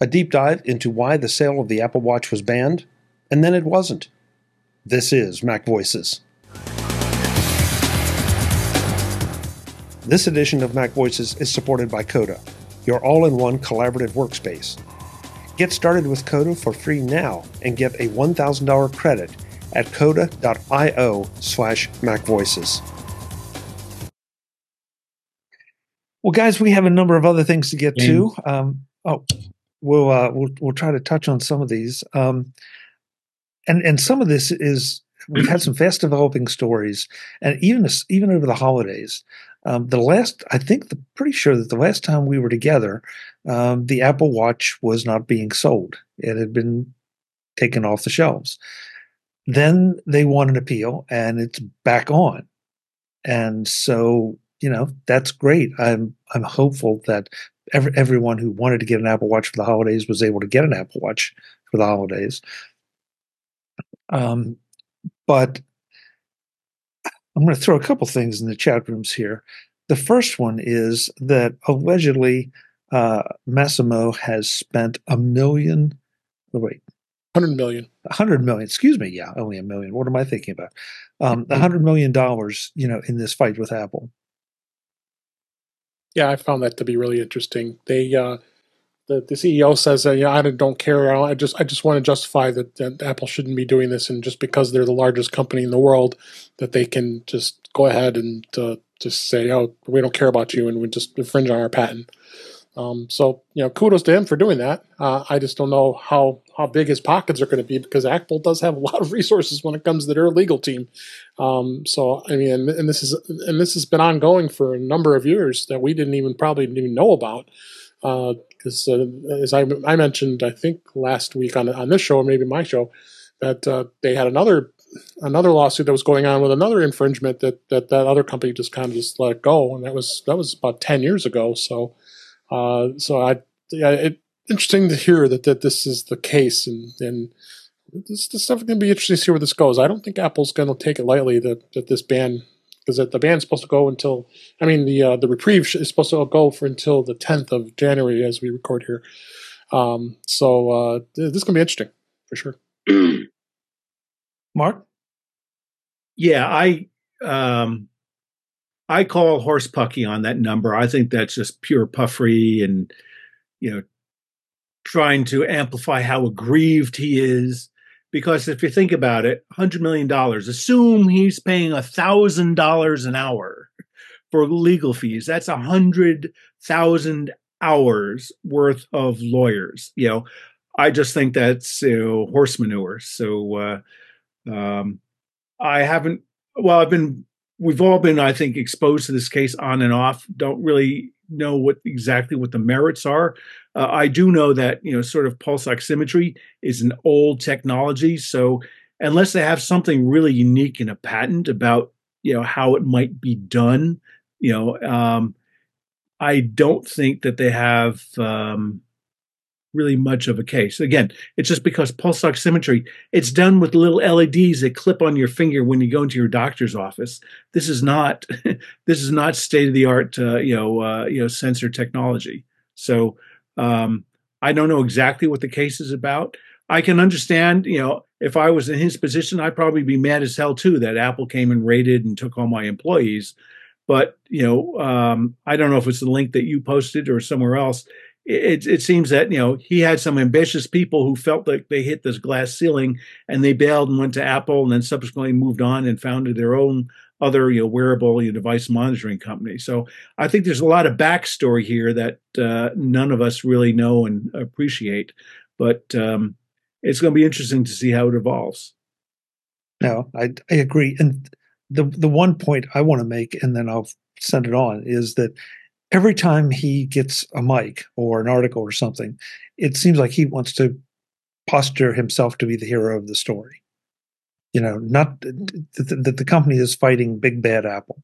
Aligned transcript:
a 0.00 0.06
deep 0.06 0.30
dive 0.30 0.62
into 0.64 0.88
why 0.88 1.16
the 1.18 1.28
sale 1.28 1.60
of 1.60 1.68
the 1.68 1.80
Apple 1.80 2.00
Watch 2.00 2.30
was 2.30 2.40
banned, 2.40 2.86
and 3.30 3.44
then 3.44 3.54
it 3.54 3.64
wasn't. 3.64 4.08
This 4.84 5.12
is 5.12 5.42
Mac 5.42 5.66
Voices. 5.66 6.20
This 10.06 10.26
edition 10.26 10.62
of 10.62 10.74
Mac 10.74 10.90
Voices 10.92 11.36
is 11.36 11.52
supported 11.52 11.90
by 11.90 12.02
Coda, 12.02 12.40
your 12.86 13.04
all 13.04 13.26
in 13.26 13.36
one 13.36 13.58
collaborative 13.58 14.12
workspace. 14.12 14.80
Get 15.58 15.70
started 15.70 16.06
with 16.06 16.24
Coda 16.24 16.54
for 16.54 16.72
free 16.72 17.02
now 17.02 17.44
and 17.60 17.76
get 17.76 17.94
a 17.96 18.08
$1,000 18.08 18.96
credit 18.96 19.30
at 19.74 19.92
coda.io 19.92 21.30
slash 21.34 21.90
macvoices. 22.00 22.80
Well, 26.22 26.32
guys, 26.32 26.58
we 26.58 26.70
have 26.70 26.86
a 26.86 26.90
number 26.90 27.16
of 27.16 27.26
other 27.26 27.44
things 27.44 27.70
to 27.70 27.76
get 27.76 27.96
to. 27.98 28.34
Um, 28.46 28.86
oh, 29.04 29.24
we'll, 29.80 30.10
uh, 30.10 30.30
we'll 30.32 30.50
we'll 30.60 30.74
try 30.74 30.90
to 30.90 31.00
touch 31.00 31.28
on 31.28 31.40
some 31.40 31.62
of 31.62 31.68
these, 31.68 32.04
um, 32.14 32.52
and 33.66 33.82
and 33.82 34.00
some 34.00 34.20
of 34.20 34.28
this 34.28 34.50
is 34.50 35.02
we've 35.28 35.48
had 35.48 35.62
some 35.62 35.74
fast 35.74 36.00
developing 36.00 36.46
stories, 36.46 37.08
and 37.40 37.62
even 37.62 37.86
even 38.08 38.30
over 38.30 38.46
the 38.46 38.54
holidays. 38.54 39.24
Um, 39.66 39.88
the 39.88 40.00
last, 40.00 40.42
I 40.50 40.56
think, 40.56 40.88
the, 40.88 40.98
pretty 41.14 41.32
sure 41.32 41.54
that 41.54 41.68
the 41.68 41.76
last 41.76 42.02
time 42.02 42.24
we 42.24 42.38
were 42.38 42.48
together, 42.48 43.02
um, 43.46 43.84
the 43.86 44.00
Apple 44.00 44.32
Watch 44.32 44.78
was 44.80 45.04
not 45.04 45.26
being 45.26 45.52
sold. 45.52 45.96
It 46.16 46.38
had 46.38 46.54
been 46.54 46.94
taken 47.58 47.84
off 47.84 48.04
the 48.04 48.10
shelves. 48.10 48.58
Then 49.46 49.98
they 50.06 50.24
won 50.24 50.48
an 50.48 50.56
appeal, 50.56 51.04
and 51.10 51.38
it's 51.38 51.58
back 51.84 52.10
on. 52.10 52.46
And 53.24 53.68
so, 53.68 54.38
you 54.60 54.70
know, 54.70 54.88
that's 55.06 55.30
great. 55.30 55.70
I'm 55.78 56.14
I'm 56.34 56.42
hopeful 56.42 57.02
that 57.06 57.28
every, 57.72 57.92
everyone 57.96 58.38
who 58.38 58.50
wanted 58.50 58.80
to 58.80 58.86
get 58.86 59.00
an 59.00 59.06
Apple 59.06 59.28
Watch 59.28 59.48
for 59.48 59.56
the 59.56 59.64
holidays 59.64 60.08
was 60.08 60.22
able 60.22 60.40
to 60.40 60.46
get 60.46 60.64
an 60.64 60.72
Apple 60.72 61.00
Watch 61.00 61.34
for 61.70 61.78
the 61.78 61.86
holidays. 61.86 62.40
Um, 64.10 64.56
but 65.26 65.60
I'm 67.36 67.44
going 67.44 67.54
to 67.54 67.60
throw 67.60 67.76
a 67.76 67.82
couple 67.82 68.06
things 68.06 68.40
in 68.40 68.48
the 68.48 68.56
chat 68.56 68.88
rooms 68.88 69.12
here. 69.12 69.42
The 69.88 69.96
first 69.96 70.38
one 70.38 70.58
is 70.60 71.10
that 71.18 71.54
allegedly 71.66 72.50
uh, 72.92 73.22
Masimo 73.48 74.16
has 74.16 74.48
spent 74.48 74.98
a 75.08 75.16
million. 75.16 75.98
Oh, 76.52 76.58
wait, 76.58 76.82
100 77.34 77.56
million. 77.56 77.88
100 78.02 78.44
million. 78.44 78.64
Excuse 78.64 78.98
me. 78.98 79.08
Yeah, 79.08 79.32
only 79.36 79.58
a 79.58 79.62
million. 79.62 79.94
What 79.94 80.06
am 80.06 80.16
I 80.16 80.24
thinking 80.24 80.52
about? 80.52 80.72
Um, 81.20 81.44
100 81.46 81.76
mm-hmm. 81.76 81.84
million 81.84 82.12
dollars, 82.12 82.72
you 82.74 82.88
know, 82.88 83.00
in 83.06 83.18
this 83.18 83.32
fight 83.32 83.58
with 83.58 83.72
Apple. 83.72 84.10
Yeah, 86.14 86.28
I 86.28 86.36
found 86.36 86.62
that 86.62 86.76
to 86.78 86.84
be 86.84 86.96
really 86.96 87.20
interesting. 87.20 87.78
They 87.86 88.14
uh, 88.14 88.38
the, 89.06 89.20
the 89.20 89.34
CEO 89.34 89.76
says, 89.76 90.06
uh, 90.06 90.12
"Yeah, 90.12 90.30
I 90.30 90.42
don't 90.42 90.78
care. 90.78 91.14
I 91.14 91.34
just 91.34 91.60
I 91.60 91.64
just 91.64 91.84
want 91.84 91.96
to 91.98 92.00
justify 92.00 92.50
that, 92.52 92.76
that, 92.76 93.02
Apple 93.02 93.26
shouldn't 93.26 93.56
be 93.56 93.64
doing 93.64 93.90
this, 93.90 94.10
and 94.10 94.22
just 94.22 94.40
because 94.40 94.72
they're 94.72 94.84
the 94.84 94.92
largest 94.92 95.32
company 95.32 95.62
in 95.62 95.70
the 95.70 95.78
world, 95.78 96.16
that 96.58 96.72
they 96.72 96.84
can 96.84 97.22
just 97.26 97.68
go 97.72 97.86
ahead 97.86 98.16
and 98.16 98.46
uh, 98.56 98.76
just 99.00 99.28
say, 99.28 99.50
oh, 99.50 99.74
we 99.86 100.00
don't 100.00 100.14
care 100.14 100.28
about 100.28 100.54
you, 100.54 100.68
and 100.68 100.80
we 100.80 100.88
just 100.88 101.18
infringe 101.18 101.50
on 101.50 101.60
our 101.60 101.68
patent." 101.68 102.10
Um, 102.76 103.08
so 103.10 103.42
you 103.54 103.62
know, 103.62 103.70
kudos 103.70 104.02
to 104.04 104.16
him 104.16 104.26
for 104.26 104.36
doing 104.36 104.58
that. 104.58 104.84
Uh, 104.98 105.24
I 105.28 105.38
just 105.38 105.56
don't 105.56 105.70
know 105.70 105.94
how 105.94 106.40
how 106.56 106.66
big 106.66 106.88
his 106.88 107.00
pockets 107.00 107.40
are 107.40 107.46
going 107.46 107.58
to 107.58 107.64
be 107.64 107.78
because 107.78 108.06
Apple 108.06 108.38
does 108.38 108.60
have 108.60 108.76
a 108.76 108.80
lot 108.88 109.00
of 109.00 109.12
resources 109.12 109.64
when 109.64 109.74
it 109.74 109.84
comes 109.84 110.06
to 110.06 110.14
their 110.14 110.28
legal 110.28 110.58
team. 110.58 110.88
Um, 111.38 111.84
so 111.86 112.22
I 112.28 112.36
mean, 112.36 112.50
and, 112.50 112.68
and, 112.68 112.88
this 112.88 113.02
is 113.02 113.12
and 113.46 113.60
this 113.60 113.74
has 113.74 113.84
been 113.84 114.00
ongoing 114.00 114.48
for 114.48 114.74
a 114.74 114.78
number 114.78 115.16
of 115.16 115.26
years 115.26 115.66
that 115.66 115.82
we 115.82 115.94
didn't 115.94 116.14
even 116.14 116.34
probably 116.34 116.66
didn't 116.66 116.78
even 116.78 116.94
know 116.94 117.12
about 117.12 117.50
because 118.00 118.88
uh, 118.88 119.06
uh, 119.28 119.42
as 119.42 119.52
I, 119.52 119.66
I, 119.86 119.96
mentioned, 119.96 120.42
I 120.42 120.50
think 120.50 120.80
last 120.94 121.34
week 121.34 121.56
on 121.56 121.68
on 121.68 121.88
this 121.88 122.00
show 122.00 122.18
or 122.18 122.24
maybe 122.24 122.44
my 122.44 122.62
show, 122.62 122.90
that 123.40 123.66
uh, 123.66 123.84
they 124.02 124.14
had 124.14 124.26
another 124.26 124.72
another 125.20 125.50
lawsuit 125.50 125.86
that 125.86 125.92
was 125.92 126.02
going 126.02 126.26
on 126.26 126.42
with 126.42 126.50
another 126.50 126.80
infringement 126.80 127.40
that 127.40 127.68
that 127.68 127.88
that 127.90 128.06
other 128.06 128.24
company 128.24 128.52
just 128.52 128.72
kind 128.72 128.88
of 128.88 128.94
just 128.94 129.20
let 129.20 129.42
go, 129.42 129.74
and 129.74 129.84
that 129.84 129.94
was 129.94 130.22
that 130.26 130.36
was 130.36 130.54
about 130.54 130.80
ten 130.80 131.02
years 131.02 131.26
ago. 131.26 131.54
So, 131.54 131.94
uh, 132.50 132.88
so 132.98 133.20
I 133.20 133.40
yeah, 133.70 133.90
it 133.90 134.20
interesting 134.48 134.88
to 134.88 134.96
hear 134.96 135.28
that 135.28 135.44
that 135.44 135.60
this 135.60 135.86
is 135.86 136.04
the 136.04 136.16
case, 136.16 136.66
and 136.66 136.90
and 137.00 137.32
this 137.92 138.28
this 138.28 138.44
stuff 138.44 138.66
going 138.66 138.80
to 138.80 138.84
be 138.84 138.90
interesting 138.90 139.16
to 139.16 139.22
see 139.22 139.30
where 139.30 139.38
this 139.38 139.52
goes. 139.52 139.78
I 139.78 139.88
don't 139.88 140.04
think 140.04 140.18
Apple's 140.18 140.52
going 140.52 140.68
to 140.68 140.84
take 140.84 140.98
it 140.98 141.04
lightly 141.04 141.38
that 141.40 141.72
that 141.72 141.88
this 141.88 142.02
ban 142.02 142.42
because 142.84 143.10
the 143.10 143.18
ban's 143.18 143.42
supposed 143.42 143.62
to 143.62 143.68
go 143.68 143.88
until 143.88 144.28
I 144.60 144.66
mean 144.66 144.84
the 144.84 145.02
uh, 145.02 145.16
the 145.16 145.28
reprieve 145.28 145.74
is 145.74 145.88
supposed 145.88 146.10
to 146.10 146.26
go 146.26 146.50
for 146.50 146.66
until 146.66 147.02
the 147.02 147.14
10th 147.14 147.52
of 147.52 147.76
January 147.76 148.24
as 148.24 148.40
we 148.40 148.50
record 148.50 148.84
here. 148.86 149.02
Um, 149.72 150.16
so 150.26 150.70
uh, 150.70 151.00
this 151.14 151.34
is 151.34 151.44
gonna 151.44 151.56
be 151.56 151.60
interesting 151.60 151.90
for 152.28 152.36
sure. 152.36 152.56
Mark, 154.54 154.84
yeah, 156.16 156.46
I 156.48 156.88
um, 157.22 157.88
I 158.90 159.04
call 159.04 159.40
horse 159.40 159.68
pucky 159.68 160.04
on 160.04 160.22
that 160.22 160.40
number. 160.40 160.74
I 160.74 160.88
think 160.88 161.10
that's 161.10 161.34
just 161.34 161.62
pure 161.62 161.86
puffery 161.86 162.62
and 162.62 162.92
you 163.60 163.70
know 163.70 163.82
trying 164.84 165.24
to 165.26 165.46
amplify 165.46 166.02
how 166.02 166.26
aggrieved 166.26 166.96
he 166.96 167.20
is 167.20 167.70
because 168.10 168.48
if 168.48 168.62
you 168.62 168.68
think 168.68 168.90
about 168.90 169.24
it, 169.24 169.44
$100 169.56 169.80
million, 169.80 170.10
assume 170.10 171.08
he's 171.08 171.38
paying 171.38 171.70
$1,000 171.70 173.06
an 173.06 173.14
hour 173.14 173.70
for 174.32 174.48
legal 174.48 174.92
fees. 174.92 175.26
That's 175.26 175.46
a 175.46 175.52
100,000 175.52 177.32
hours 177.60 178.32
worth 178.42 178.86
of 178.92 179.18
lawyers. 179.20 179.92
You 179.94 180.08
know, 180.08 180.24
I 180.76 180.90
just 180.90 181.14
think 181.14 181.34
that's 181.34 181.82
you 181.82 181.98
know, 181.98 182.26
horse 182.26 182.58
manure. 182.58 182.98
So 182.98 183.56
uh, 183.56 184.52
um, 184.52 185.00
I 185.60 185.82
haven't, 185.82 186.22
well, 186.56 186.80
I've 186.80 186.90
been, 186.90 187.26
we've 187.60 187.80
all 187.80 188.00
been, 188.00 188.18
I 188.18 188.32
think, 188.32 188.56
exposed 188.56 189.06
to 189.06 189.12
this 189.12 189.28
case 189.28 189.54
on 189.54 189.82
and 189.82 189.92
off. 189.92 190.26
Don't 190.36 190.62
really 190.64 191.12
know 191.28 191.56
what 191.56 191.76
exactly 191.84 192.36
what 192.36 192.50
the 192.50 192.58
merits 192.58 193.06
are. 193.06 193.36
Uh, 193.76 193.86
I 193.88 194.08
do 194.08 194.32
know 194.32 194.52
that 194.52 194.80
you 194.82 194.90
know 194.90 195.02
sort 195.02 195.26
of 195.26 195.38
pulse 195.38 195.66
oximetry 195.66 196.34
is 196.62 196.82
an 196.82 196.92
old 197.04 197.40
technology, 197.40 198.16
so 198.16 198.60
unless 198.98 199.32
they 199.32 199.42
have 199.42 199.62
something 199.62 200.08
really 200.08 200.32
unique 200.32 200.80
in 200.80 200.88
a 200.88 200.96
patent 200.96 201.46
about 201.46 201.92
you 202.22 202.34
know 202.34 202.42
how 202.42 202.74
it 202.74 202.84
might 202.84 203.20
be 203.20 203.36
done, 203.36 204.00
you 204.40 204.52
know, 204.52 204.80
um, 204.80 205.34
I 206.18 206.40
don't 206.40 206.86
think 206.86 207.22
that 207.22 207.36
they 207.36 207.50
have 207.50 208.02
um, 208.18 208.82
really 209.72 209.96
much 209.96 210.28
of 210.28 210.38
a 210.38 210.44
case. 210.44 210.80
Again, 210.80 211.10
it's 211.36 211.48
just 211.48 211.62
because 211.62 211.92
pulse 211.92 212.22
oximetry 212.22 212.86
it's 213.12 213.30
done 213.30 213.60
with 213.60 213.74
little 213.74 213.98
LEDs 213.98 214.60
that 214.60 214.74
clip 214.74 215.02
on 215.02 215.16
your 215.16 215.28
finger 215.28 215.62
when 215.62 215.80
you 215.80 215.90
go 215.90 216.02
into 216.02 216.18
your 216.18 216.28
doctor's 216.28 216.74
office. 216.74 217.20
This 217.52 217.68
is 217.68 217.82
not 217.82 218.24
this 218.86 219.02
is 219.02 219.10
not 219.10 219.36
state 219.36 219.68
of 219.68 219.74
the 219.74 219.86
art 219.86 220.18
uh, 220.18 220.38
you 220.38 220.56
know 220.56 220.82
uh, 220.82 221.04
you 221.06 221.20
know 221.20 221.28
sensor 221.28 221.68
technology. 221.68 222.44
So 222.74 223.16
um, 223.56 224.04
I 224.42 224.52
don't 224.52 224.68
know 224.68 224.82
exactly 224.82 225.28
what 225.28 225.40
the 225.40 225.48
case 225.48 225.80
is 225.80 225.92
about. 225.92 226.36
I 226.68 226.82
can 226.82 227.00
understand, 227.00 227.66
you 227.66 227.78
know, 227.78 228.04
if 228.20 228.36
I 228.36 228.50
was 228.50 228.68
in 228.68 228.78
his 228.78 228.96
position, 228.96 229.40
I'd 229.40 229.56
probably 229.56 229.82
be 229.82 229.96
mad 229.96 230.22
as 230.22 230.36
hell 230.36 230.54
too 230.54 230.78
that 230.78 230.96
Apple 230.96 231.26
came 231.26 231.50
and 231.50 231.66
raided 231.66 232.04
and 232.04 232.16
took 232.16 232.38
all 232.38 232.46
my 232.46 232.64
employees. 232.64 233.34
But 233.86 234.18
you 234.28 234.42
know, 234.42 234.78
um, 234.78 235.34
I 235.44 235.56
don't 235.56 235.70
know 235.70 235.78
if 235.78 235.88
it's 235.88 236.00
the 236.00 236.10
link 236.10 236.32
that 236.32 236.44
you 236.44 236.60
posted 236.60 237.08
or 237.08 237.18
somewhere 237.18 237.56
else. 237.56 237.86
It, 238.26 238.66
it 238.66 238.82
seems 238.82 239.10
that 239.10 239.32
you 239.32 239.38
know 239.38 239.56
he 239.56 239.80
had 239.80 239.98
some 239.98 240.18
ambitious 240.18 240.66
people 240.66 241.04
who 241.04 241.16
felt 241.16 241.48
like 241.48 241.68
they 241.68 241.82
hit 241.82 242.02
this 242.02 242.18
glass 242.18 242.52
ceiling 242.52 242.98
and 243.28 243.42
they 243.42 243.52
bailed 243.52 243.88
and 243.88 243.98
went 243.98 244.14
to 244.14 244.24
Apple 244.24 244.62
and 244.62 244.70
then 244.70 244.82
subsequently 244.82 245.32
moved 245.32 245.60
on 245.60 245.86
and 245.86 246.00
founded 246.00 246.36
their 246.36 246.54
own 246.54 246.88
other 247.20 247.50
you 247.50 247.60
know 247.60 247.66
wearable 247.66 248.22
you 248.22 248.30
know, 248.30 248.34
device 248.34 248.68
monitoring 248.68 249.18
company. 249.18 249.58
So 249.58 249.86
I 250.18 250.28
think 250.28 250.44
there's 250.44 250.60
a 250.60 250.66
lot 250.66 250.86
of 250.86 250.96
backstory 250.96 251.64
here 251.64 251.92
that 251.92 252.20
uh, 252.38 252.70
none 252.76 253.10
of 253.10 253.20
us 253.20 253.44
really 253.44 253.72
know 253.72 254.06
and 254.06 254.30
appreciate, 254.34 255.12
but 255.58 255.94
um, 255.94 256.36
it's 256.82 257.00
going 257.00 257.12
to 257.12 257.18
be 257.18 257.24
interesting 257.24 257.64
to 257.64 257.70
see 257.70 257.90
how 257.90 258.08
it 258.08 258.14
evolves. 258.14 258.74
No, 259.82 260.10
I 260.14 260.34
I 260.50 260.56
agree, 260.56 260.96
and 260.98 261.28
the 261.70 261.84
the 261.84 262.08
one 262.08 262.34
point 262.34 262.66
I 262.74 262.82
want 262.82 263.00
to 263.00 263.06
make, 263.06 263.42
and 263.42 263.56
then 263.56 263.68
I'll 263.68 263.88
send 264.18 264.46
it 264.46 264.54
on, 264.54 264.82
is 264.84 265.14
that 265.14 265.32
every 265.92 266.14
time 266.14 266.50
he 266.50 266.86
gets 266.86 267.24
a 267.34 267.42
mic 267.42 267.84
or 267.96 268.20
an 268.20 268.28
article 268.28 268.62
or 268.62 268.72
something, 268.72 269.18
it 269.58 269.76
seems 269.76 269.98
like 269.98 270.10
he 270.10 270.26
wants 270.26 270.52
to 270.54 270.78
posture 271.48 271.92
himself 271.92 272.38
to 272.38 272.46
be 272.46 272.56
the 272.56 272.66
hero 272.66 272.96
of 272.96 273.06
the 273.06 273.14
story 273.14 273.60
you 274.52 274.60
know, 274.60 274.78
not 274.78 275.20
that 275.20 276.14
the, 276.16 276.24
company 276.24 276.56
is 276.56 276.74
fighting 276.74 277.18
big 277.18 277.40
bad 277.42 277.64
Apple, 277.64 278.02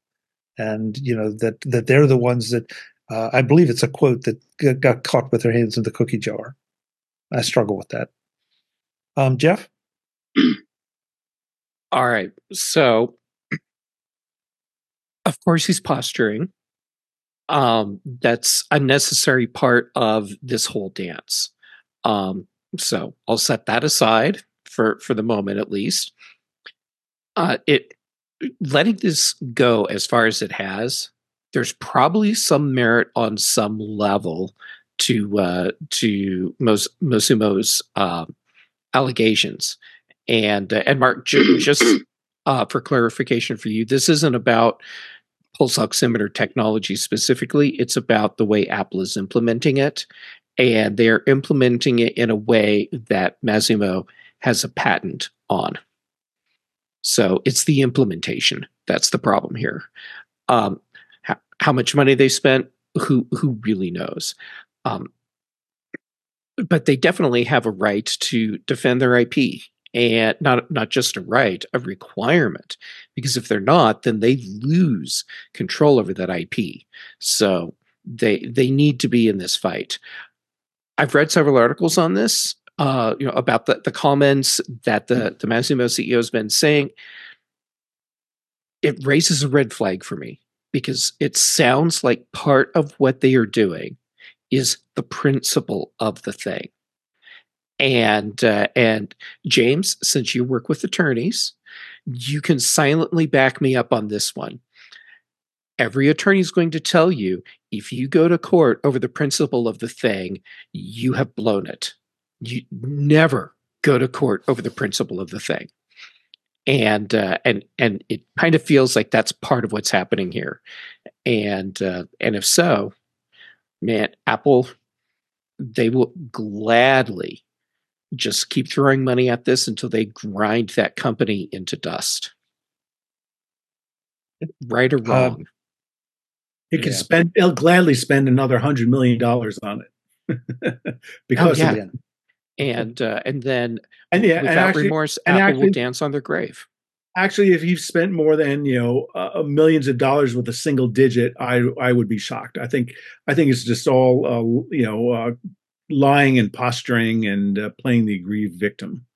and 0.58 0.96
you 0.98 1.16
know 1.16 1.32
that 1.32 1.60
that 1.62 1.86
they're 1.86 2.06
the 2.06 2.16
ones 2.16 2.50
that 2.50 2.70
uh, 3.10 3.30
I 3.32 3.42
believe 3.42 3.68
it's 3.68 3.82
a 3.82 3.88
quote 3.88 4.22
that 4.22 4.80
got 4.80 5.02
caught 5.02 5.32
with 5.32 5.42
their 5.42 5.52
hands 5.52 5.76
in 5.76 5.82
the 5.82 5.90
cookie 5.90 6.18
jar. 6.18 6.54
I 7.32 7.42
struggle 7.42 7.76
with 7.76 7.88
that. 7.88 8.10
Um, 9.16 9.38
Jeff. 9.38 9.68
All 11.92 12.08
right, 12.08 12.30
so 12.52 13.16
of 15.24 15.36
course 15.44 15.66
he's 15.66 15.80
posturing. 15.80 16.52
Um, 17.48 18.00
that's 18.20 18.64
a 18.70 18.80
necessary 18.80 19.46
part 19.46 19.90
of 19.94 20.30
this 20.42 20.66
whole 20.66 20.90
dance. 20.90 21.50
Um, 22.04 22.46
so 22.78 23.14
I'll 23.28 23.38
set 23.38 23.66
that 23.66 23.84
aside 23.84 24.42
for 24.64 24.98
for 25.00 25.14
the 25.14 25.22
moment 25.22 25.58
at 25.58 25.70
least. 25.70 26.12
Uh, 27.36 27.58
it 27.66 27.94
letting 28.60 28.96
this 28.96 29.34
go 29.54 29.84
as 29.84 30.06
far 30.06 30.26
as 30.26 30.42
it 30.42 30.52
has, 30.52 31.10
there's 31.52 31.72
probably 31.74 32.34
some 32.34 32.74
merit 32.74 33.08
on 33.16 33.36
some 33.38 33.78
level 33.78 34.54
to 34.98 35.38
uh, 35.38 35.70
to 35.90 36.54
Mos- 36.58 36.88
Mosumo's 37.02 37.82
uh, 37.96 38.26
allegations. 38.94 39.78
And 40.28 40.72
uh, 40.72 40.82
and 40.86 40.98
Mark, 40.98 41.26
just 41.26 41.84
uh, 42.46 42.64
for 42.66 42.80
clarification 42.80 43.56
for 43.56 43.68
you, 43.68 43.84
this 43.84 44.08
isn't 44.08 44.34
about 44.34 44.82
pulse 45.56 45.78
oximeter 45.78 46.32
technology 46.32 46.96
specifically. 46.96 47.70
It's 47.70 47.96
about 47.96 48.36
the 48.36 48.44
way 48.44 48.66
Apple 48.66 49.00
is 49.00 49.16
implementing 49.16 49.76
it, 49.76 50.06
and 50.58 50.96
they're 50.96 51.22
implementing 51.26 51.98
it 52.00 52.16
in 52.16 52.30
a 52.30 52.36
way 52.36 52.88
that 52.92 53.38
Masimo 53.42 54.06
has 54.40 54.64
a 54.64 54.68
patent 54.68 55.30
on. 55.48 55.78
So 57.02 57.40
it's 57.44 57.64
the 57.64 57.82
implementation 57.82 58.66
that's 58.86 59.10
the 59.10 59.18
problem 59.18 59.54
here. 59.54 59.84
Um, 60.48 60.80
how, 61.22 61.36
how 61.60 61.72
much 61.72 61.94
money 61.94 62.14
they 62.14 62.28
spent, 62.28 62.66
who 63.00 63.26
who 63.32 63.58
really 63.62 63.90
knows? 63.90 64.34
Um, 64.84 65.12
but 66.56 66.86
they 66.86 66.96
definitely 66.96 67.44
have 67.44 67.66
a 67.66 67.70
right 67.70 68.06
to 68.20 68.58
defend 68.58 69.00
their 69.00 69.16
IP, 69.16 69.62
and 69.92 70.36
not 70.40 70.70
not 70.70 70.88
just 70.90 71.16
a 71.16 71.20
right, 71.20 71.64
a 71.72 71.78
requirement. 71.78 72.76
Because 73.16 73.36
if 73.36 73.48
they're 73.48 73.60
not, 73.60 74.02
then 74.04 74.20
they 74.20 74.36
lose 74.60 75.24
control 75.54 75.98
over 75.98 76.14
that 76.14 76.30
IP. 76.30 76.82
So 77.18 77.74
they 78.04 78.38
they 78.40 78.70
need 78.70 79.00
to 79.00 79.08
be 79.08 79.28
in 79.28 79.38
this 79.38 79.56
fight. 79.56 79.98
I've 80.98 81.14
read 81.14 81.30
several 81.30 81.58
articles 81.58 81.98
on 81.98 82.14
this, 82.14 82.54
uh, 82.78 83.16
you 83.18 83.26
know, 83.26 83.32
about 83.32 83.66
the, 83.66 83.80
the 83.84 83.90
comments 83.90 84.60
that 84.84 85.08
the 85.08 85.36
the 85.40 85.48
Masimo 85.48 85.86
CEO 85.86 86.16
has 86.16 86.30
been 86.30 86.50
saying. 86.50 86.90
It 88.82 89.04
raises 89.04 89.42
a 89.42 89.48
red 89.48 89.72
flag 89.72 90.04
for 90.04 90.16
me 90.16 90.40
because 90.72 91.14
it 91.18 91.36
sounds 91.36 92.04
like 92.04 92.30
part 92.32 92.70
of 92.74 92.92
what 92.98 93.20
they 93.20 93.34
are 93.34 93.46
doing 93.46 93.96
is 94.50 94.78
the 94.94 95.02
principle 95.02 95.92
of 95.98 96.22
the 96.22 96.32
thing. 96.32 96.68
And 97.78 98.42
uh, 98.44 98.68
and 98.76 99.14
James, 99.46 99.96
since 100.02 100.34
you 100.34 100.44
work 100.44 100.68
with 100.68 100.84
attorneys, 100.84 101.52
you 102.06 102.40
can 102.40 102.60
silently 102.60 103.26
back 103.26 103.60
me 103.60 103.76
up 103.76 103.92
on 103.92 104.08
this 104.08 104.34
one. 104.34 104.60
Every 105.78 106.08
attorney 106.08 106.40
is 106.40 106.50
going 106.50 106.70
to 106.70 106.80
tell 106.80 107.12
you 107.12 107.42
if 107.70 107.92
you 107.92 108.08
go 108.08 108.28
to 108.28 108.38
court 108.38 108.80
over 108.84 108.98
the 108.98 109.08
principle 109.08 109.68
of 109.68 109.80
the 109.80 109.88
thing, 109.88 110.40
you 110.72 111.12
have 111.12 111.34
blown 111.34 111.66
it. 111.66 111.94
You 112.40 112.62
never 112.70 113.54
go 113.82 113.98
to 113.98 114.08
court 114.08 114.44
over 114.48 114.62
the 114.62 114.70
principle 114.70 115.20
of 115.20 115.30
the 115.30 115.40
thing. 115.40 115.68
And 116.66 117.14
uh, 117.14 117.38
and 117.44 117.64
and 117.78 118.02
it 118.08 118.22
kind 118.38 118.54
of 118.54 118.62
feels 118.62 118.96
like 118.96 119.10
that's 119.10 119.30
part 119.30 119.64
of 119.64 119.72
what's 119.72 119.90
happening 119.90 120.32
here. 120.32 120.60
And 121.24 121.80
uh, 121.80 122.04
and 122.18 122.34
if 122.34 122.44
so, 122.44 122.92
man, 123.80 124.08
Apple, 124.26 124.68
they 125.58 125.90
will 125.90 126.12
gladly 126.32 127.44
just 128.14 128.50
keep 128.50 128.70
throwing 128.70 129.02
money 129.04 129.28
at 129.28 129.44
this 129.44 129.66
until 129.68 129.88
they 129.88 130.04
grind 130.06 130.70
that 130.70 130.96
company 130.96 131.48
into 131.52 131.76
dust. 131.76 132.32
Right 134.66 134.92
or 134.92 134.98
Uh, 134.98 135.02
wrong. 135.02 135.46
He 136.70 136.78
could 136.78 136.92
Yeah. 136.92 136.98
spend. 136.98 137.32
He'll 137.36 137.52
gladly 137.54 137.94
spend 137.94 138.28
another 138.28 138.58
hundred 138.58 138.88
million 138.88 139.18
dollars 139.18 139.58
on 139.62 139.82
it 140.28 140.38
because 141.28 141.58
yeah. 141.58 141.72
of 141.72 141.76
it. 141.78 141.90
and 142.58 143.00
uh, 143.02 143.22
and 143.24 143.42
then 143.42 143.78
And 144.12 144.24
yeah, 144.24 144.38
and 144.38 144.48
without 144.48 144.68
actually, 144.68 144.82
remorse, 144.84 145.18
and 145.26 145.38
Apple 145.38 145.60
will 145.62 145.70
dance 145.70 146.02
on 146.02 146.10
their 146.10 146.20
grave. 146.20 146.66
actually, 147.16 147.52
if 147.52 147.62
you've 147.64 147.80
spent 147.80 148.12
more 148.12 148.36
than 148.36 148.64
you 148.64 148.78
know 148.78 149.06
uh, 149.14 149.42
millions 149.44 149.88
of 149.88 149.96
dollars 149.98 150.34
with 150.34 150.48
a 150.48 150.52
single 150.52 150.88
digit, 150.88 151.32
I 151.38 151.62
I 151.80 151.92
would 151.92 152.08
be 152.08 152.18
shocked. 152.18 152.58
I 152.58 152.66
think 152.66 152.92
I 153.26 153.34
think 153.34 153.50
it's 153.50 153.64
just 153.64 153.86
all 153.86 154.26
uh, 154.26 154.74
you 154.74 154.82
know 154.84 155.10
uh, 155.10 155.30
lying 155.90 156.38
and 156.38 156.52
posturing 156.52 157.26
and 157.26 157.58
uh, 157.58 157.70
playing 157.80 158.06
the 158.06 158.16
aggrieved 158.16 158.58
victim. 158.58 159.06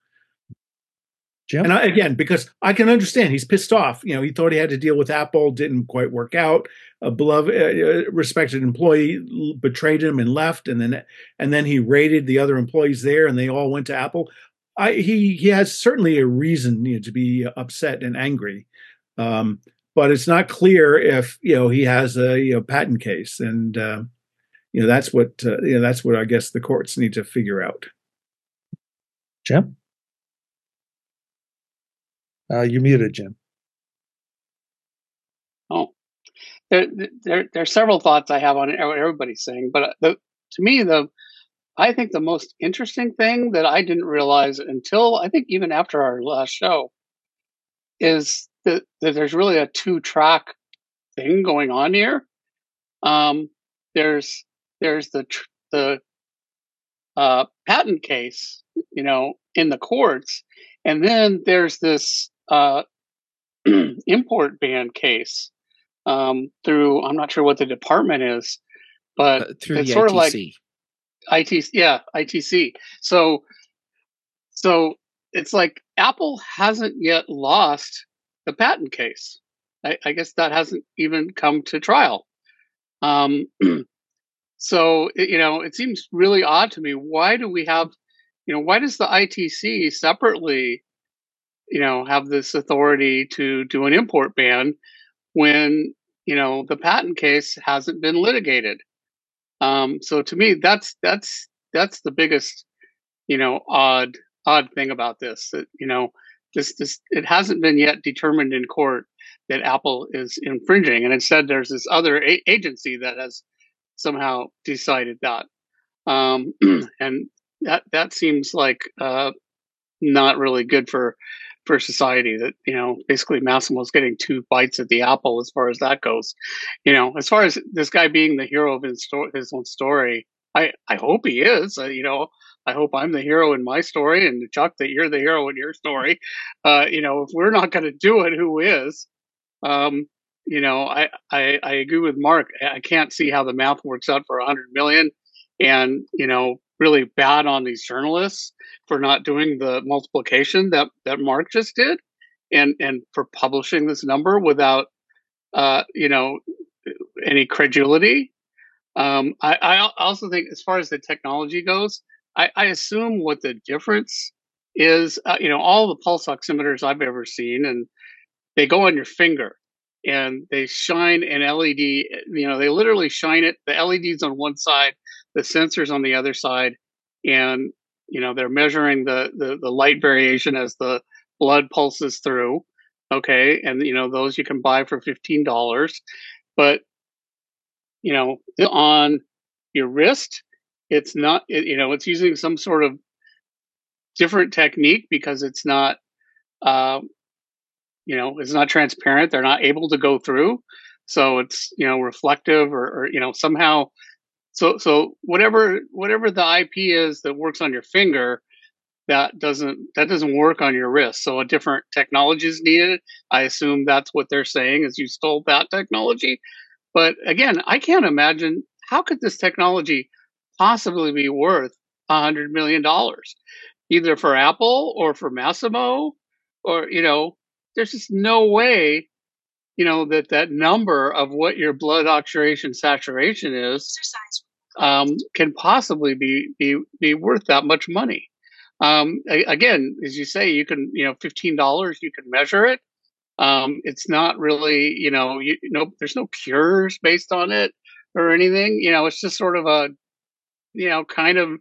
Jim? 1.50 1.64
And 1.64 1.72
I, 1.72 1.82
again, 1.82 2.14
because 2.14 2.48
I 2.62 2.72
can 2.72 2.88
understand 2.88 3.32
he's 3.32 3.44
pissed 3.44 3.72
off. 3.72 4.02
You 4.04 4.14
know, 4.14 4.22
he 4.22 4.30
thought 4.30 4.52
he 4.52 4.58
had 4.58 4.70
to 4.70 4.76
deal 4.76 4.96
with 4.96 5.10
Apple, 5.10 5.50
didn't 5.50 5.86
quite 5.86 6.12
work 6.12 6.36
out. 6.36 6.68
A 7.02 7.10
beloved, 7.10 7.52
uh, 7.52 8.08
respected 8.12 8.62
employee 8.62 9.18
betrayed 9.58 10.00
him 10.00 10.20
and 10.20 10.32
left, 10.32 10.68
and 10.68 10.80
then 10.80 11.02
and 11.40 11.52
then 11.52 11.64
he 11.64 11.80
raided 11.80 12.26
the 12.26 12.38
other 12.38 12.56
employees 12.56 13.02
there, 13.02 13.26
and 13.26 13.36
they 13.36 13.48
all 13.48 13.72
went 13.72 13.88
to 13.88 13.96
Apple. 13.96 14.30
I, 14.76 14.92
he 14.92 15.34
he 15.34 15.48
has 15.48 15.76
certainly 15.76 16.18
a 16.18 16.26
reason 16.26 16.84
you 16.84 16.96
know, 16.96 17.02
to 17.02 17.10
be 17.10 17.46
upset 17.56 18.04
and 18.04 18.16
angry, 18.16 18.66
um, 19.18 19.58
but 19.96 20.12
it's 20.12 20.28
not 20.28 20.48
clear 20.48 20.96
if 20.96 21.36
you 21.42 21.56
know 21.56 21.68
he 21.68 21.82
has 21.82 22.16
a 22.16 22.38
you 22.38 22.54
know, 22.54 22.62
patent 22.62 23.00
case, 23.00 23.40
and 23.40 23.76
uh, 23.76 24.02
you 24.72 24.80
know 24.80 24.86
that's 24.86 25.12
what 25.12 25.42
uh, 25.44 25.60
you 25.62 25.74
know 25.74 25.80
that's 25.80 26.04
what 26.04 26.16
I 26.16 26.24
guess 26.24 26.50
the 26.50 26.60
courts 26.60 26.96
need 26.96 27.12
to 27.14 27.24
figure 27.24 27.62
out. 27.62 27.86
Jim? 29.44 29.76
Uh, 32.52 32.62
you 32.62 32.80
muted, 32.80 33.12
Jim. 33.12 33.36
Oh, 35.70 35.94
there, 36.70 36.86
there, 37.22 37.48
there 37.52 37.62
are 37.62 37.66
several 37.66 38.00
thoughts 38.00 38.30
I 38.30 38.38
have 38.38 38.56
on 38.56 38.68
what 38.68 38.98
everybody's 38.98 39.44
saying, 39.44 39.70
but 39.72 39.82
uh, 39.82 39.92
the, 40.00 40.16
to 40.52 40.62
me, 40.62 40.82
the 40.82 41.08
I 41.76 41.94
think 41.94 42.12
the 42.12 42.20
most 42.20 42.54
interesting 42.60 43.14
thing 43.14 43.52
that 43.52 43.64
I 43.64 43.82
didn't 43.82 44.04
realize 44.04 44.58
until 44.58 45.16
I 45.16 45.28
think 45.28 45.46
even 45.48 45.72
after 45.72 46.02
our 46.02 46.22
last 46.22 46.50
show 46.50 46.90
is 48.00 48.48
that, 48.64 48.82
that 49.00 49.14
there's 49.14 49.34
really 49.34 49.56
a 49.56 49.66
two 49.66 50.00
track 50.00 50.54
thing 51.16 51.42
going 51.42 51.70
on 51.70 51.94
here. 51.94 52.26
Um, 53.02 53.48
there's 53.94 54.44
there's 54.80 55.10
the 55.10 55.24
tr- 55.24 55.46
the 55.72 55.98
uh, 57.16 57.44
patent 57.66 58.02
case, 58.02 58.62
you 58.92 59.02
know, 59.02 59.34
in 59.54 59.68
the 59.68 59.78
courts, 59.78 60.42
and 60.84 61.04
then 61.04 61.42
there's 61.44 61.78
this 61.78 62.30
uh, 62.48 62.82
import 64.06 64.58
ban 64.60 64.90
case 64.90 65.50
um, 66.06 66.50
through 66.64 67.02
I'm 67.04 67.16
not 67.16 67.30
sure 67.32 67.44
what 67.44 67.58
the 67.58 67.66
department 67.66 68.22
is, 68.22 68.58
but 69.16 69.42
Uh, 69.42 69.54
through 69.62 69.78
it's 69.78 69.88
the 69.88 69.92
sort 69.94 70.10
ITC. 70.10 70.10
of 70.10 70.16
like 70.16 71.46
ITC, 71.46 71.68
yeah, 71.72 72.00
ITC. 72.16 72.72
So, 73.00 73.44
so 74.52 74.94
it's 75.32 75.52
like 75.52 75.82
Apple 75.96 76.38
hasn't 76.38 76.94
yet 76.98 77.28
lost 77.28 78.06
the 78.46 78.52
patent 78.52 78.92
case. 78.92 79.38
I, 79.84 79.98
I 80.04 80.12
guess 80.12 80.32
that 80.34 80.52
hasn't 80.52 80.84
even 80.96 81.30
come 81.32 81.62
to 81.64 81.80
trial. 81.80 82.26
Um, 83.02 83.46
so 84.60 85.08
you 85.16 85.38
know, 85.38 85.62
it 85.62 85.74
seems 85.74 86.06
really 86.12 86.42
odd 86.44 86.70
to 86.72 86.82
me. 86.82 86.92
Why 86.92 87.38
do 87.38 87.48
we 87.48 87.64
have, 87.64 87.88
you 88.44 88.52
know, 88.52 88.60
why 88.60 88.78
does 88.78 88.98
the 88.98 89.06
ITC 89.06 89.90
separately, 89.90 90.84
you 91.70 91.80
know, 91.80 92.04
have 92.04 92.26
this 92.26 92.54
authority 92.54 93.26
to 93.32 93.64
do 93.64 93.86
an 93.86 93.94
import 93.94 94.34
ban 94.36 94.74
when 95.32 95.94
you 96.26 96.36
know 96.36 96.66
the 96.68 96.76
patent 96.76 97.16
case 97.16 97.56
hasn't 97.64 98.02
been 98.02 98.16
litigated? 98.16 98.82
Um, 99.62 100.00
so 100.02 100.20
to 100.20 100.36
me, 100.36 100.56
that's 100.60 100.94
that's 101.02 101.48
that's 101.72 102.02
the 102.02 102.10
biggest, 102.12 102.66
you 103.28 103.38
know, 103.38 103.60
odd 103.66 104.18
odd 104.44 104.68
thing 104.74 104.90
about 104.90 105.20
this. 105.20 105.48
That 105.54 105.68
you 105.80 105.86
know, 105.86 106.08
this 106.54 106.74
this 106.76 107.00
it 107.10 107.24
hasn't 107.24 107.62
been 107.62 107.78
yet 107.78 108.02
determined 108.02 108.52
in 108.52 108.66
court 108.66 109.06
that 109.48 109.62
Apple 109.62 110.06
is 110.12 110.38
infringing, 110.42 111.06
and 111.06 111.14
instead 111.14 111.48
there's 111.48 111.70
this 111.70 111.86
other 111.90 112.22
a- 112.22 112.42
agency 112.46 112.98
that 112.98 113.16
has 113.16 113.42
somehow 114.00 114.46
decided 114.64 115.18
that, 115.22 115.46
um, 116.06 116.52
and 117.00 117.28
that 117.62 117.82
that 117.92 118.12
seems 118.12 118.52
like 118.54 118.80
uh, 119.00 119.32
not 120.00 120.38
really 120.38 120.64
good 120.64 120.88
for 120.88 121.16
for 121.66 121.78
society. 121.78 122.36
That 122.38 122.54
you 122.66 122.74
know, 122.74 122.96
basically 123.08 123.40
Masimo 123.40 123.76
Masimo's 123.78 123.90
getting 123.90 124.16
two 124.18 124.44
bites 124.50 124.78
at 124.80 124.88
the 124.88 125.02
apple 125.02 125.40
as 125.40 125.50
far 125.54 125.68
as 125.68 125.78
that 125.78 126.00
goes. 126.00 126.34
You 126.84 126.92
know, 126.92 127.12
as 127.16 127.28
far 127.28 127.42
as 127.44 127.58
this 127.72 127.90
guy 127.90 128.08
being 128.08 128.36
the 128.36 128.46
hero 128.46 128.76
of 128.76 128.82
his, 128.82 129.04
sto- 129.04 129.30
his 129.34 129.52
own 129.54 129.64
story, 129.64 130.26
I 130.54 130.72
I 130.88 130.96
hope 130.96 131.26
he 131.26 131.40
is. 131.40 131.78
Uh, 131.78 131.86
you 131.86 132.02
know, 132.02 132.28
I 132.66 132.72
hope 132.72 132.90
I'm 132.94 133.12
the 133.12 133.22
hero 133.22 133.52
in 133.52 133.64
my 133.64 133.80
story, 133.80 134.26
and 134.26 134.50
Chuck 134.52 134.74
that 134.78 134.90
you're 134.90 135.10
the 135.10 135.18
hero 135.18 135.48
in 135.48 135.56
your 135.56 135.74
story. 135.74 136.18
Uh, 136.64 136.86
you 136.90 137.02
know, 137.02 137.22
if 137.22 137.30
we're 137.32 137.50
not 137.50 137.70
going 137.70 137.84
to 137.84 137.92
do 137.92 138.22
it, 138.22 138.32
who 138.36 138.58
is? 138.60 139.06
Um, 139.62 140.06
you 140.50 140.60
know, 140.60 140.82
I, 140.82 141.08
I 141.30 141.60
I 141.62 141.74
agree 141.74 142.00
with 142.00 142.16
Mark. 142.18 142.48
I 142.60 142.80
can't 142.80 143.12
see 143.12 143.30
how 143.30 143.44
the 143.44 143.52
math 143.52 143.84
works 143.84 144.08
out 144.08 144.24
for 144.26 144.40
a 144.40 144.44
hundred 144.44 144.66
million, 144.72 145.12
and 145.60 146.04
you 146.12 146.26
know, 146.26 146.56
really 146.80 147.04
bad 147.04 147.46
on 147.46 147.62
these 147.62 147.84
journalists 147.86 148.52
for 148.88 148.98
not 148.98 149.22
doing 149.22 149.58
the 149.60 149.80
multiplication 149.84 150.70
that 150.70 150.88
that 151.04 151.20
Mark 151.20 151.52
just 151.52 151.76
did, 151.76 152.00
and 152.50 152.74
and 152.80 153.02
for 153.12 153.26
publishing 153.26 153.86
this 153.86 154.02
number 154.02 154.40
without, 154.40 154.88
uh, 155.54 155.84
you 155.94 156.08
know, 156.08 156.40
any 157.24 157.46
credulity. 157.46 158.32
Um, 158.96 159.34
I, 159.40 159.56
I 159.62 159.90
also 159.98 160.28
think, 160.30 160.48
as 160.50 160.62
far 160.62 160.80
as 160.80 160.88
the 160.88 160.98
technology 160.98 161.62
goes, 161.62 162.02
I, 162.36 162.50
I 162.56 162.64
assume 162.66 163.22
what 163.22 163.40
the 163.40 163.54
difference 163.64 164.32
is, 164.74 165.20
uh, 165.24 165.36
you 165.38 165.48
know, 165.48 165.60
all 165.60 165.86
the 165.86 166.02
pulse 166.02 166.26
oximeters 166.26 166.82
I've 166.82 167.02
ever 167.02 167.24
seen, 167.24 167.64
and 167.64 167.86
they 168.56 168.66
go 168.66 168.88
on 168.88 168.96
your 168.96 169.04
finger 169.04 169.54
and 170.06 170.46
they 170.50 170.66
shine 170.66 171.22
an 171.22 171.42
LED. 171.42 171.78
You 171.78 172.48
know, 172.48 172.58
they 172.58 172.68
literally 172.68 173.08
shine 173.08 173.44
it. 173.44 173.56
The 173.66 173.72
LED's 173.72 174.22
on 174.22 174.36
one 174.36 174.56
side, 174.56 174.94
the 175.34 175.42
sensors 175.42 175.92
on 175.92 176.02
the 176.02 176.14
other 176.14 176.34
side, 176.34 176.74
and 177.24 177.72
you 178.08 178.20
know 178.20 178.34
they're 178.34 178.48
measuring 178.48 179.04
the 179.04 179.30
the, 179.36 179.58
the 179.60 179.70
light 179.70 180.00
variation 180.00 180.56
as 180.56 180.76
the 180.76 181.02
blood 181.38 181.68
pulses 181.70 182.18
through. 182.18 182.64
Okay, 183.12 183.60
and 183.62 183.84
you 183.84 183.94
know 183.94 184.10
those 184.10 184.38
you 184.38 184.44
can 184.44 184.60
buy 184.60 184.84
for 184.84 185.00
fifteen 185.00 185.44
dollars, 185.44 186.00
but 186.56 186.80
you 188.02 188.12
know 188.12 188.36
on 188.66 189.20
your 189.72 189.88
wrist, 189.88 190.42
it's 190.88 191.14
not. 191.14 191.42
You 191.48 191.76
know, 191.76 191.92
it's 191.92 192.06
using 192.06 192.36
some 192.36 192.56
sort 192.56 192.84
of 192.84 192.98
different 194.16 194.52
technique 194.52 195.06
because 195.10 195.42
it's 195.42 195.64
not. 195.64 195.98
Uh, 196.62 197.00
you 198.10 198.16
know, 198.16 198.40
it's 198.40 198.52
not 198.52 198.68
transparent. 198.68 199.30
They're 199.30 199.40
not 199.40 199.62
able 199.64 199.88
to 199.90 199.96
go 199.96 200.18
through, 200.18 200.60
so 201.06 201.38
it's 201.38 201.72
you 201.78 201.86
know 201.86 202.00
reflective 202.00 202.72
or, 202.72 202.86
or 203.02 203.08
you 203.12 203.20
know 203.20 203.30
somehow. 203.30 203.84
So 204.50 204.78
so 204.78 205.12
whatever 205.22 205.78
whatever 205.92 206.28
the 206.28 206.58
IP 206.62 206.72
is 206.76 207.22
that 207.22 207.36
works 207.36 207.60
on 207.60 207.72
your 207.72 207.82
finger, 207.82 208.42
that 209.06 209.38
doesn't 209.38 209.78
that 209.94 210.08
doesn't 210.08 210.36
work 210.36 210.60
on 210.60 210.74
your 210.74 210.90
wrist. 210.90 211.22
So 211.22 211.38
a 211.38 211.44
different 211.44 211.84
technology 211.94 212.48
is 212.48 212.60
needed. 212.64 212.98
I 213.30 213.42
assume 213.42 213.84
that's 213.84 214.10
what 214.12 214.26
they're 214.28 214.44
saying 214.44 214.84
is 214.84 214.98
you 214.98 215.06
stole 215.06 215.44
that 215.46 215.68
technology. 215.70 216.40
But 216.92 217.14
again, 217.24 217.62
I 217.64 217.78
can't 217.78 218.04
imagine 218.04 218.64
how 218.88 219.02
could 219.02 219.20
this 219.20 219.38
technology 219.38 220.10
possibly 220.58 221.12
be 221.12 221.28
worth 221.28 221.76
a 222.08 222.22
hundred 222.22 222.50
million 222.50 222.82
dollars, 222.82 223.36
either 223.88 224.16
for 224.16 224.34
Apple 224.34 224.94
or 224.96 225.14
for 225.14 225.30
Masimo 225.30 226.10
or 226.64 226.90
you 226.90 227.02
know, 227.02 227.36
there's 227.74 227.92
just 227.92 228.10
no 228.10 228.46
way, 228.46 229.08
you 229.76 229.84
know, 229.84 230.04
that 230.06 230.28
that 230.30 230.50
number 230.50 231.12
of 231.12 231.30
what 231.30 231.56
your 231.56 231.72
blood 231.72 232.06
oxidation 232.06 232.74
saturation 232.74 233.54
is 233.54 233.98
um, 234.78 235.08
can 235.34 235.52
possibly 235.52 236.14
be 236.14 236.48
be 236.58 236.76
be 237.00 237.14
worth 237.14 237.44
that 237.46 237.64
much 237.64 237.86
money. 237.88 238.28
Um, 238.80 239.22
again, 239.28 239.96
as 240.04 240.16
you 240.16 240.24
say, 240.24 240.50
you 240.50 240.64
can, 240.64 240.90
you 240.94 241.04
know, 241.04 241.14
fifteen 241.20 241.56
dollars, 241.56 241.98
you 242.02 242.10
can 242.12 242.24
measure 242.28 242.64
it. 242.64 242.80
Um, 243.38 243.80
it's 243.84 244.08
not 244.08 244.38
really, 244.38 244.94
you 244.98 245.10
know, 245.10 245.38
you, 245.38 245.56
you 245.62 245.70
know, 245.70 245.90
there's 245.98 246.16
no 246.16 246.26
cures 246.26 246.98
based 247.02 247.32
on 247.32 247.52
it 247.52 247.72
or 248.14 248.32
anything. 248.32 248.78
You 248.80 248.92
know, 248.92 249.06
it's 249.06 249.20
just 249.20 249.38
sort 249.38 249.56
of 249.56 249.66
a, 249.66 249.88
you 250.74 250.88
know, 250.88 251.04
kind 251.04 251.38
of 251.38 251.58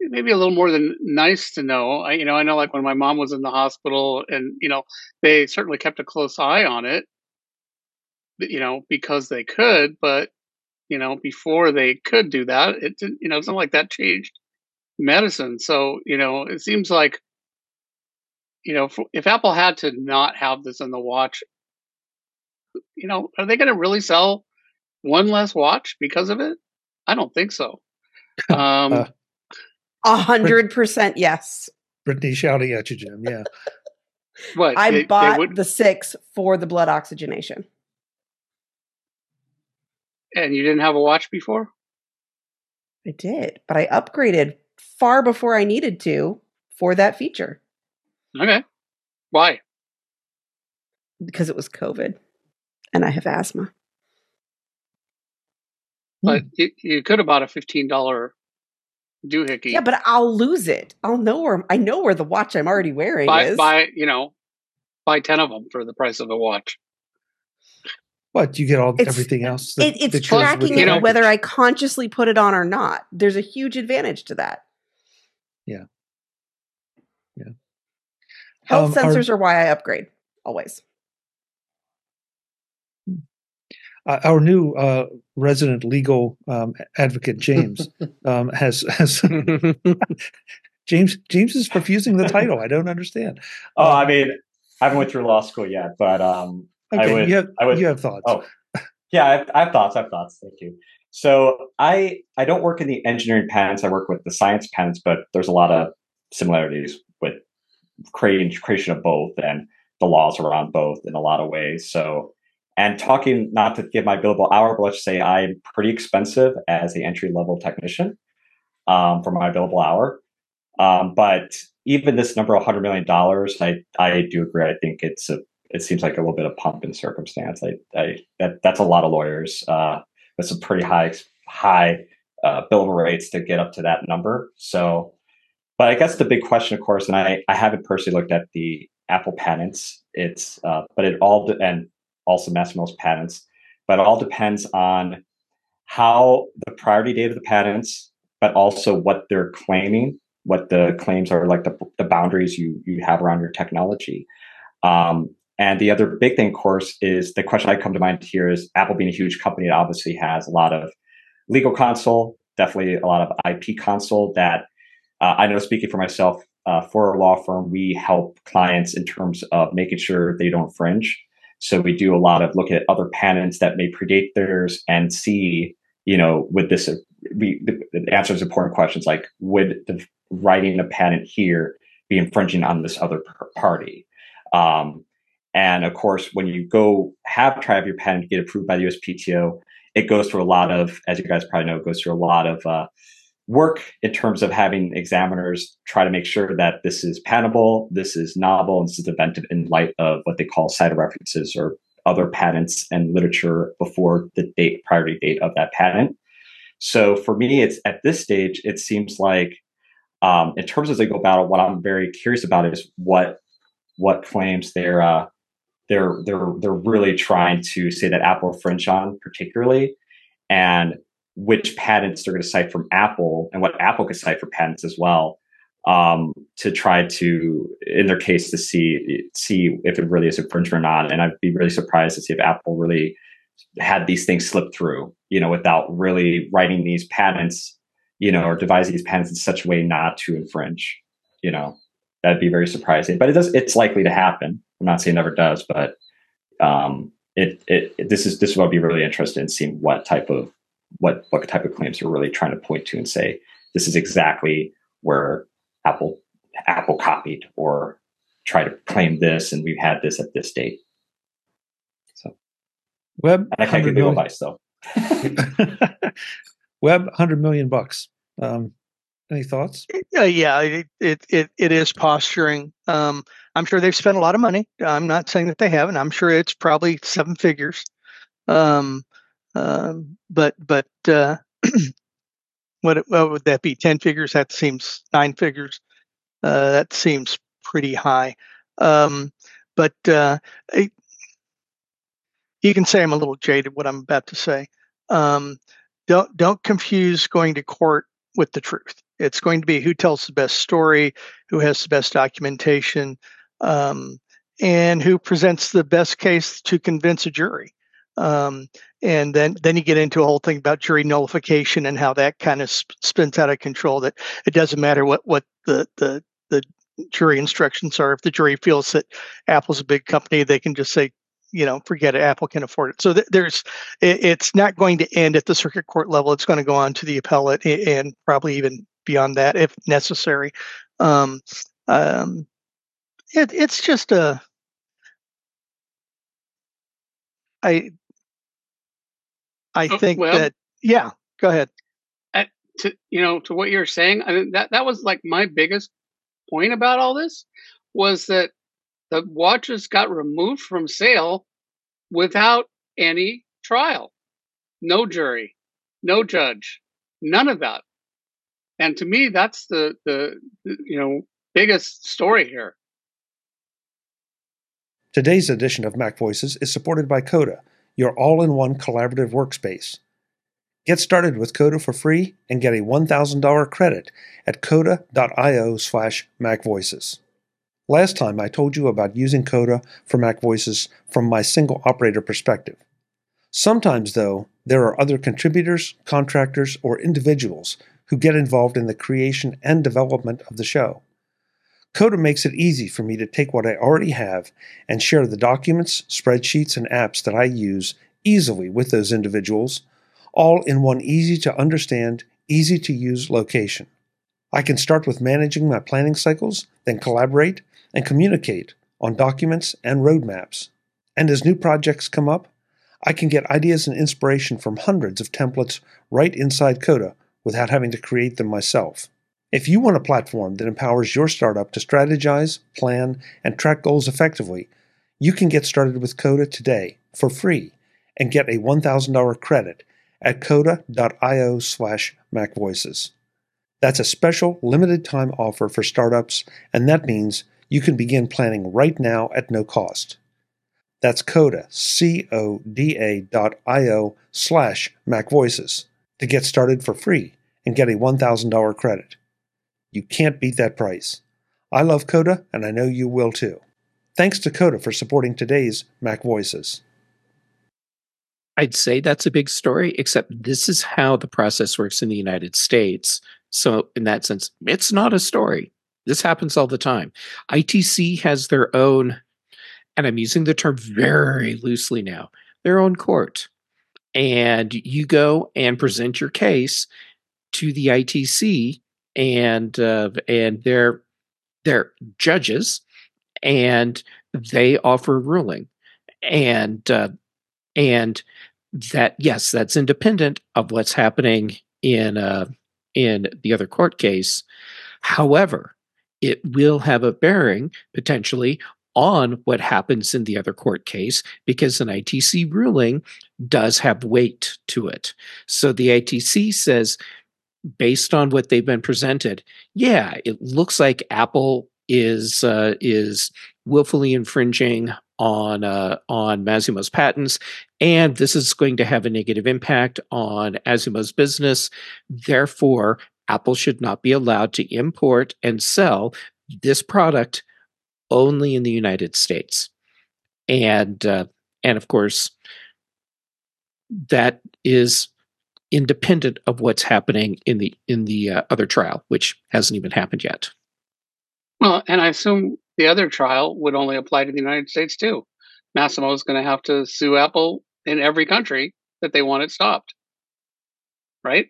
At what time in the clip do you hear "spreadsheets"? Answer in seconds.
396.08-396.76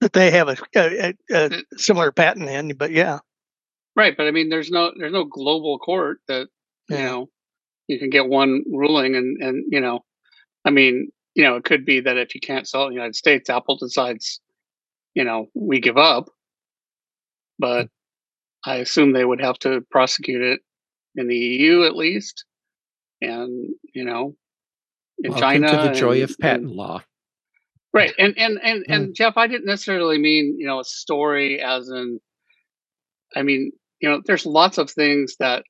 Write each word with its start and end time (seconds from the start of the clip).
That 0.00 0.12
they 0.12 0.30
have 0.30 0.48
a, 0.48 0.56
a, 0.74 1.14
a 1.32 1.62
similar 1.76 2.12
patent 2.12 2.48
in, 2.48 2.76
but 2.76 2.90
yeah, 2.90 3.18
right. 3.94 4.16
But 4.16 4.26
I 4.26 4.30
mean, 4.30 4.48
there's 4.48 4.70
no 4.70 4.92
there's 4.96 5.12
no 5.12 5.24
global 5.24 5.78
court 5.78 6.18
that 6.28 6.48
you 6.88 6.98
know 6.98 7.28
you 7.88 7.98
can 7.98 8.10
get 8.10 8.28
one 8.28 8.62
ruling, 8.70 9.16
and 9.16 9.42
and 9.42 9.64
you 9.70 9.80
know, 9.80 10.00
I 10.64 10.70
mean, 10.70 11.10
you 11.36 11.44
know, 11.44 11.56
it 11.56 11.64
could 11.64 11.84
be 11.84 12.00
that 12.00 12.16
if 12.16 12.34
you 12.34 12.40
can't 12.40 12.66
sell 12.66 12.82
it 12.82 12.86
in 12.86 12.90
the 12.90 12.94
United 12.96 13.14
States, 13.14 13.50
Apple 13.50 13.76
decides, 13.76 14.40
you 15.14 15.22
know, 15.22 15.46
we 15.54 15.80
give 15.80 15.98
up. 15.98 16.30
But 17.58 17.82
hmm. 17.82 18.70
I 18.70 18.76
assume 18.76 19.12
they 19.12 19.24
would 19.24 19.40
have 19.42 19.58
to 19.60 19.82
prosecute 19.90 20.42
it 20.42 20.60
in 21.14 21.28
the 21.28 21.36
EU 21.36 21.84
at 21.84 21.94
least, 21.94 22.44
and 23.20 23.70
you 23.94 24.04
know, 24.04 24.34
in 25.18 25.30
Welcome 25.30 25.48
China. 25.48 25.70
to 25.70 25.88
the 25.88 25.94
joy 25.94 26.14
and- 26.14 26.22
of 26.22 26.30
and- 26.30 26.38
patent 26.38 26.70
law. 26.74 27.02
right 27.92 28.12
and 28.18 28.36
and 28.38 28.58
and 28.62 28.84
and 28.88 29.06
hmm. 29.06 29.12
jeff 29.12 29.36
i 29.36 29.46
didn't 29.46 29.64
necessarily 29.64 30.18
mean 30.18 30.56
you 30.58 30.66
know 30.66 30.80
a 30.80 30.84
story 30.84 31.62
as 31.62 31.88
in 31.88 32.20
i 33.34 33.42
mean 33.42 33.72
you 34.00 34.08
know 34.08 34.20
there's 34.26 34.44
lots 34.44 34.76
of 34.76 34.90
things 34.90 35.36
that 35.38 35.64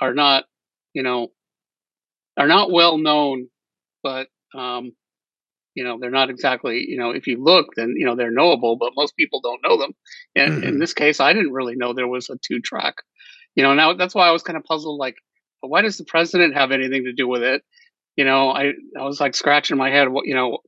are 0.00 0.14
not 0.14 0.44
you 0.94 1.02
know 1.02 1.28
are 2.36 2.48
not 2.48 2.72
well 2.72 2.98
known 2.98 3.48
but 4.02 4.28
um 4.54 4.92
you 5.74 5.84
know 5.84 5.98
they're 6.00 6.10
not 6.10 6.30
exactly 6.30 6.84
you 6.88 6.96
know 6.98 7.10
if 7.10 7.26
you 7.26 7.42
look 7.42 7.66
then 7.76 7.94
you 7.96 8.04
know 8.06 8.16
they're 8.16 8.30
knowable 8.30 8.76
but 8.76 8.92
most 8.96 9.16
people 9.16 9.40
don't 9.40 9.62
know 9.62 9.78
them 9.78 9.92
and 10.34 10.64
in 10.64 10.74
Mhm. 10.74 10.80
this 10.80 10.94
case 10.94 11.20
i 11.20 11.32
didn't 11.32 11.52
really 11.52 11.76
know 11.76 11.92
there 11.92 12.08
was 12.08 12.28
a 12.30 12.36
two 12.38 12.60
track 12.60 12.94
you 13.54 13.62
know 13.62 13.74
now 13.74 13.92
that's 13.92 14.14
why 14.14 14.26
i 14.28 14.32
was 14.32 14.42
kind 14.42 14.56
of 14.56 14.64
puzzled 14.64 14.98
like 14.98 15.16
why 15.60 15.82
does 15.82 15.96
the 15.98 16.04
president 16.04 16.54
have 16.54 16.72
anything 16.72 17.04
to 17.04 17.12
do 17.12 17.28
with 17.28 17.42
it 17.42 17.62
you 18.16 18.24
know 18.24 18.50
i 18.50 18.72
i 18.98 19.02
was 19.04 19.20
like 19.20 19.34
scratching 19.36 19.76
my 19.76 19.90
head 19.90 20.08
what 20.08 20.26
you 20.26 20.34
know 20.34 20.58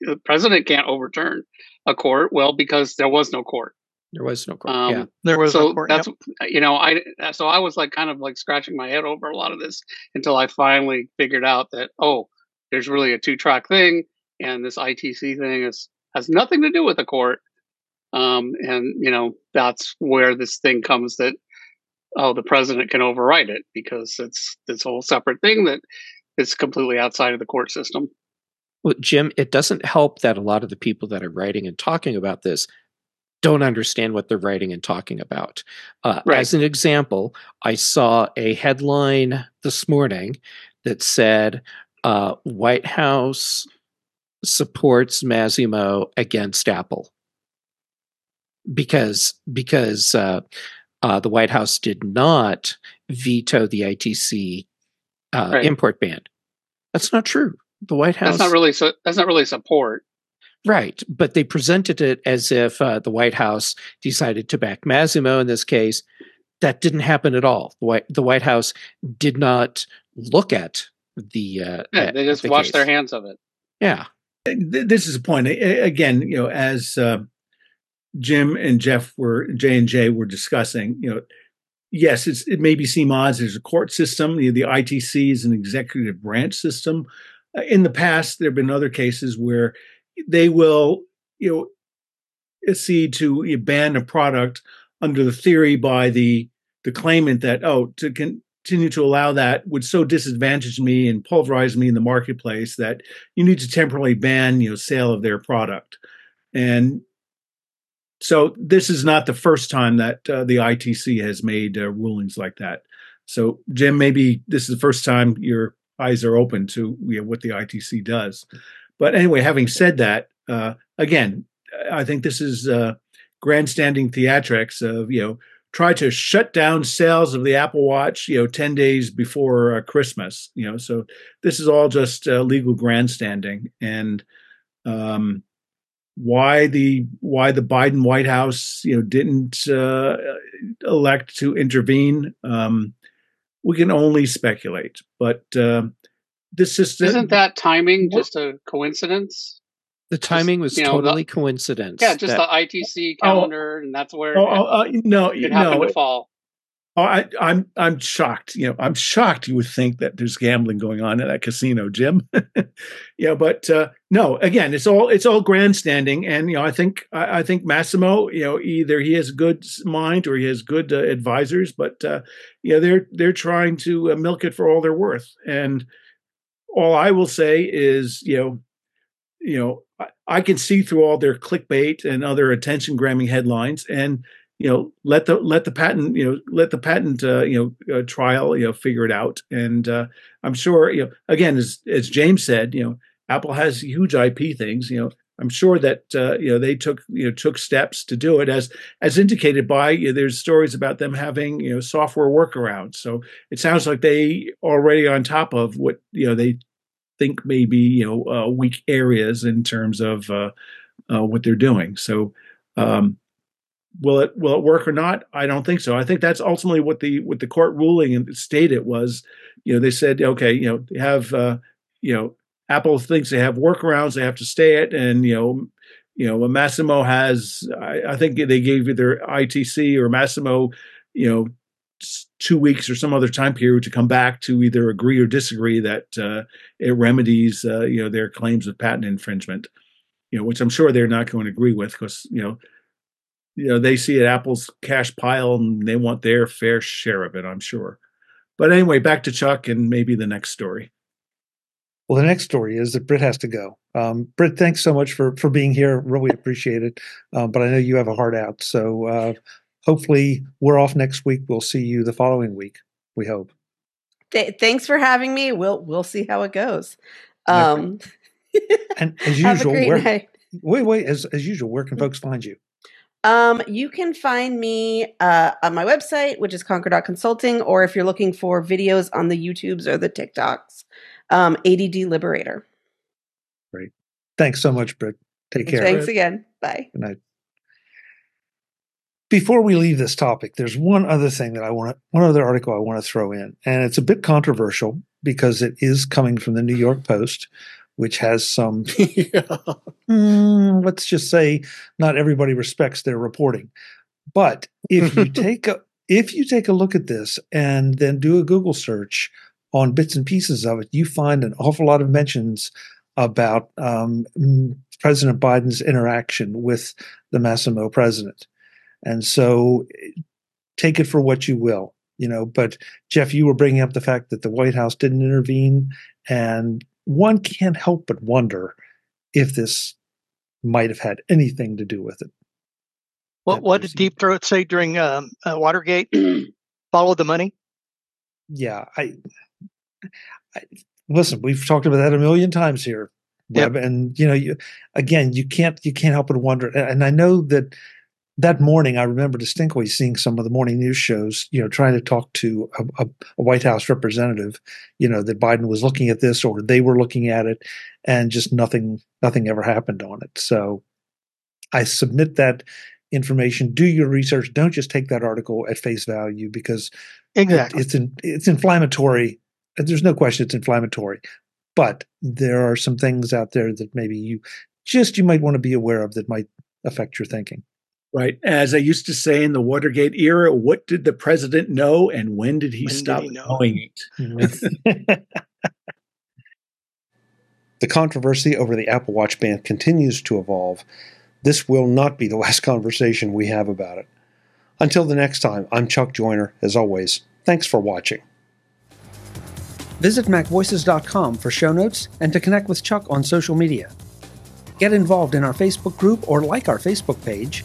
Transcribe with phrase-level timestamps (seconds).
[0.00, 1.42] the president can't overturn
[1.86, 3.74] a court well because there was no court
[4.12, 4.74] There was no court.
[4.74, 5.04] um yeah.
[5.24, 5.90] there was so no court.
[5.90, 6.04] Yep.
[6.04, 7.00] that's you know i
[7.32, 9.80] so i was like kind of like scratching my head over a lot of this
[10.14, 12.28] until i finally figured out that oh
[12.70, 14.04] there's really a two track thing
[14.40, 17.40] and this itc thing is has nothing to do with the court
[18.12, 21.34] um and you know that's where this thing comes that
[22.16, 25.80] oh the president can override it because it's this whole separate thing that
[26.36, 28.08] is completely outside of the court system
[28.84, 31.76] Well, Jim, it doesn't help that a lot of the people that are writing and
[31.76, 32.66] talking about this
[33.42, 35.62] don't understand what they're writing and talking about.
[36.04, 36.38] Uh, Right.
[36.38, 40.36] As an example, I saw a headline this morning
[40.84, 41.62] that said
[42.04, 43.66] uh, White House
[44.44, 47.10] supports Masimo against Apple
[48.72, 50.40] because because uh,
[51.02, 52.76] uh, the White House did not
[53.10, 54.66] veto the ITC
[55.34, 55.64] uh, Right.
[55.64, 56.20] import ban.
[56.92, 57.54] That's not true.
[57.82, 60.04] The White House that's not really so that's not really support
[60.66, 65.40] Right, but they presented it as if uh, the White House decided to back Masimo
[65.40, 66.02] in this case.
[66.60, 67.74] That didn't happen at all.
[67.80, 68.74] The White, the White House
[69.16, 70.84] did not look at
[71.32, 71.62] the.
[71.62, 73.38] Uh, yeah, they just the wash their hands of it.
[73.80, 74.06] Yeah,
[74.56, 75.46] this is a point.
[75.46, 77.18] A- a- again you know as uh,
[78.18, 81.20] jim and jeff were j and j were discussing you know
[81.90, 85.44] yes it's, it may be CMODs there's a court system you know, the itc is
[85.44, 87.06] an executive branch system.
[87.56, 89.74] Uh, in the past there have been other cases where
[90.26, 91.02] they will
[91.38, 91.66] you know
[92.68, 94.62] accede to you know, ban a product
[95.00, 96.48] under the theory by the
[96.84, 98.10] the claimant that oh to
[98.68, 103.00] continue to allow that would so disadvantage me and pulverize me in the marketplace that
[103.34, 105.96] you need to temporarily ban you know sale of their product
[106.52, 107.00] and
[108.20, 112.36] so this is not the first time that uh, the ITC has made uh, rulings
[112.36, 112.82] like that.
[113.26, 117.26] So Jim, maybe this is the first time your eyes are open to you know,
[117.26, 118.44] what the ITC does.
[118.98, 121.44] But anyway, having said that, uh, again,
[121.92, 122.94] I think this is uh,
[123.40, 125.38] grandstanding theatrics of you know
[125.72, 129.82] try to shut down sales of the Apple Watch you know ten days before uh,
[129.82, 130.50] Christmas.
[130.54, 131.04] You know, so
[131.42, 134.22] this is all just uh, legal grandstanding and.
[134.86, 135.42] Um,
[136.20, 140.16] why the why the Biden White House you know didn't uh,
[140.84, 142.34] elect to intervene.
[142.42, 142.94] Um,
[143.62, 145.82] we can only speculate, but uh,
[146.52, 149.57] this system isn't that timing just a coincidence
[150.10, 152.00] the timing was you know, the- totally coincidence.
[152.02, 155.52] yeah just that- the itc calendar and that's where Oh, oh, uh, no, it, it
[155.52, 155.86] happened no.
[155.86, 156.28] to fall
[156.96, 158.56] Oh, I, I'm I'm shocked.
[158.56, 159.46] You know, I'm shocked.
[159.46, 162.28] You would think that there's gambling going on in that casino, Jim.
[163.16, 164.36] yeah, but uh, no.
[164.38, 168.32] Again, it's all it's all grandstanding, and you know, I think I, I think Masimo.
[168.34, 172.04] You know, either he has a good mind or he has good uh, advisors, but
[172.04, 172.22] uh,
[172.64, 175.32] yeah, they're they're trying to uh, milk it for all they're worth.
[175.46, 175.86] And
[176.74, 178.60] all I will say is, you know,
[179.40, 179.82] you know,
[180.26, 184.24] I, can see through all their clickbait and other attention grabbing headlines, and
[184.58, 187.96] you know let the let the patent you know let the patent uh, you know
[187.96, 190.06] uh, trial you know figure it out and uh,
[190.42, 194.38] i'm sure you know again as as james said you know apple has huge ip
[194.56, 198.04] things you know I'm sure that uh, you know they took you know took steps
[198.06, 201.74] to do it as as indicated by you know, there's stories about them having you
[201.74, 202.96] know software workarounds.
[202.96, 206.58] So it sounds like they already on top of what you know they
[207.18, 210.50] think maybe you know uh, weak areas in terms of uh,
[211.12, 211.96] uh what they're doing.
[211.96, 212.32] So
[212.76, 213.16] um,
[214.00, 215.24] will it will it work or not?
[215.32, 215.96] I don't think so.
[215.96, 219.22] I think that's ultimately what the what the court ruling stated was.
[219.64, 221.58] You know they said okay you know have uh,
[222.00, 222.36] you know
[222.68, 225.66] Apple thinks they have workarounds they have to stay it, and you know,
[226.16, 227.66] you know, Masimo has.
[227.80, 230.72] I, I think they gave either ITC or Masimo,
[231.14, 231.48] you know,
[232.38, 235.80] two weeks or some other time period to come back to either agree or disagree
[235.80, 236.44] that uh,
[236.78, 239.66] it remedies, uh, you know, their claims of patent infringement.
[240.30, 242.58] You know, which I'm sure they're not going to agree with because you know,
[243.56, 247.34] you know, they see it Apple's cash pile and they want their fair share of
[247.34, 247.44] it.
[247.44, 247.98] I'm sure.
[248.58, 250.92] But anyway, back to Chuck and maybe the next story.
[252.08, 253.78] Well, the next story is that Britt has to go.
[253.94, 256.00] Um, Britt, thanks so much for for being here.
[256.00, 257.00] Really appreciate it.
[257.34, 259.32] Um, but I know you have a heart out, so uh,
[259.88, 261.40] hopefully we're off next week.
[261.48, 262.78] We'll see you the following week.
[263.16, 263.52] We hope.
[264.30, 265.52] Th- thanks for having me.
[265.52, 266.98] We'll we'll see how it goes.
[267.46, 267.98] Um,
[268.98, 270.26] and as usual, where,
[270.62, 271.06] wait, wait.
[271.06, 272.56] As as usual, where can folks find you?
[273.24, 278.04] Um, you can find me uh, on my website, which is conquer.consulting, or if you're
[278.04, 280.84] looking for videos on the YouTubes or the TikToks,
[281.30, 282.66] um, ADD Liberator.
[283.72, 283.90] Great.
[284.36, 285.16] Thanks so much, Britt.
[285.50, 285.82] Take care.
[285.82, 286.44] Thanks again.
[286.60, 286.90] Bye.
[286.92, 287.16] Good night.
[289.30, 292.44] Before we leave this topic, there's one other thing that I want to, one other
[292.44, 296.38] article I want to throw in, and it's a bit controversial because it is coming
[296.38, 297.48] from the New York Post,
[297.96, 299.42] which has some, yeah.
[300.08, 301.62] mm, let's just say,
[301.98, 303.70] not everybody respects their reporting.
[304.32, 308.38] But if you take a if you take a look at this and then do
[308.38, 309.30] a Google search
[309.72, 312.72] on bits and pieces of it, you find an awful lot of mentions
[313.18, 314.24] about um,
[315.00, 316.94] President Biden's interaction with
[317.30, 318.46] the Masimo president.
[319.04, 319.86] And so
[320.76, 322.44] take it for what you will, you know.
[322.46, 322.76] But
[323.10, 325.90] Jeff, you were bringing up the fact that the White House didn't intervene,
[326.28, 328.74] and one can't help but wonder
[329.32, 329.94] if this
[330.62, 332.30] might have had anything to do with it.
[333.44, 336.12] What what did Deep Throat say during um, uh, Watergate?
[336.92, 337.54] Follow the money.
[338.48, 339.14] Yeah, I
[340.54, 340.62] I,
[341.08, 343.10] listen, we've talked about that a million times here,
[343.50, 343.84] Web, yep.
[343.84, 344.56] and you know, you
[344.94, 346.68] again, you can't you can't help but wonder.
[346.68, 347.74] And I know that
[348.38, 351.94] that morning, I remember distinctly seeing some of the morning news shows, you know, trying
[351.94, 353.06] to talk to a, a,
[353.38, 354.60] a, White House representative,
[354.98, 357.62] you know, that Biden was looking at this or they were looking at it,
[358.04, 360.38] and just nothing, nothing ever happened on it.
[360.38, 360.82] So,
[361.72, 362.62] I submit that
[363.12, 363.74] information.
[363.74, 364.52] Do your research.
[364.54, 366.90] Don't just take that article at face value because
[367.34, 367.80] exactly.
[367.80, 369.40] it, it's in, it's inflammatory
[369.86, 371.20] there's no question it's inflammatory,
[371.76, 374.40] but there are some things out there that maybe you
[374.84, 376.46] just you might want to be aware of that might
[376.84, 377.62] affect your thinking.
[378.12, 378.38] Right.
[378.42, 382.36] As I used to say in the Watergate era, what did the president know and
[382.36, 384.18] when did he when stop did he knowing it?
[387.80, 390.84] the controversy over the Apple Watch band continues to evolve.
[391.42, 394.08] This will not be the last conversation we have about it.
[394.80, 396.54] Until the next time, I'm Chuck Joiner.
[396.62, 398.22] As always, thanks for watching.
[400.00, 403.90] Visit MacVoices.com for show notes and to connect with Chuck on social media.
[404.78, 407.64] Get involved in our Facebook group or like our Facebook page,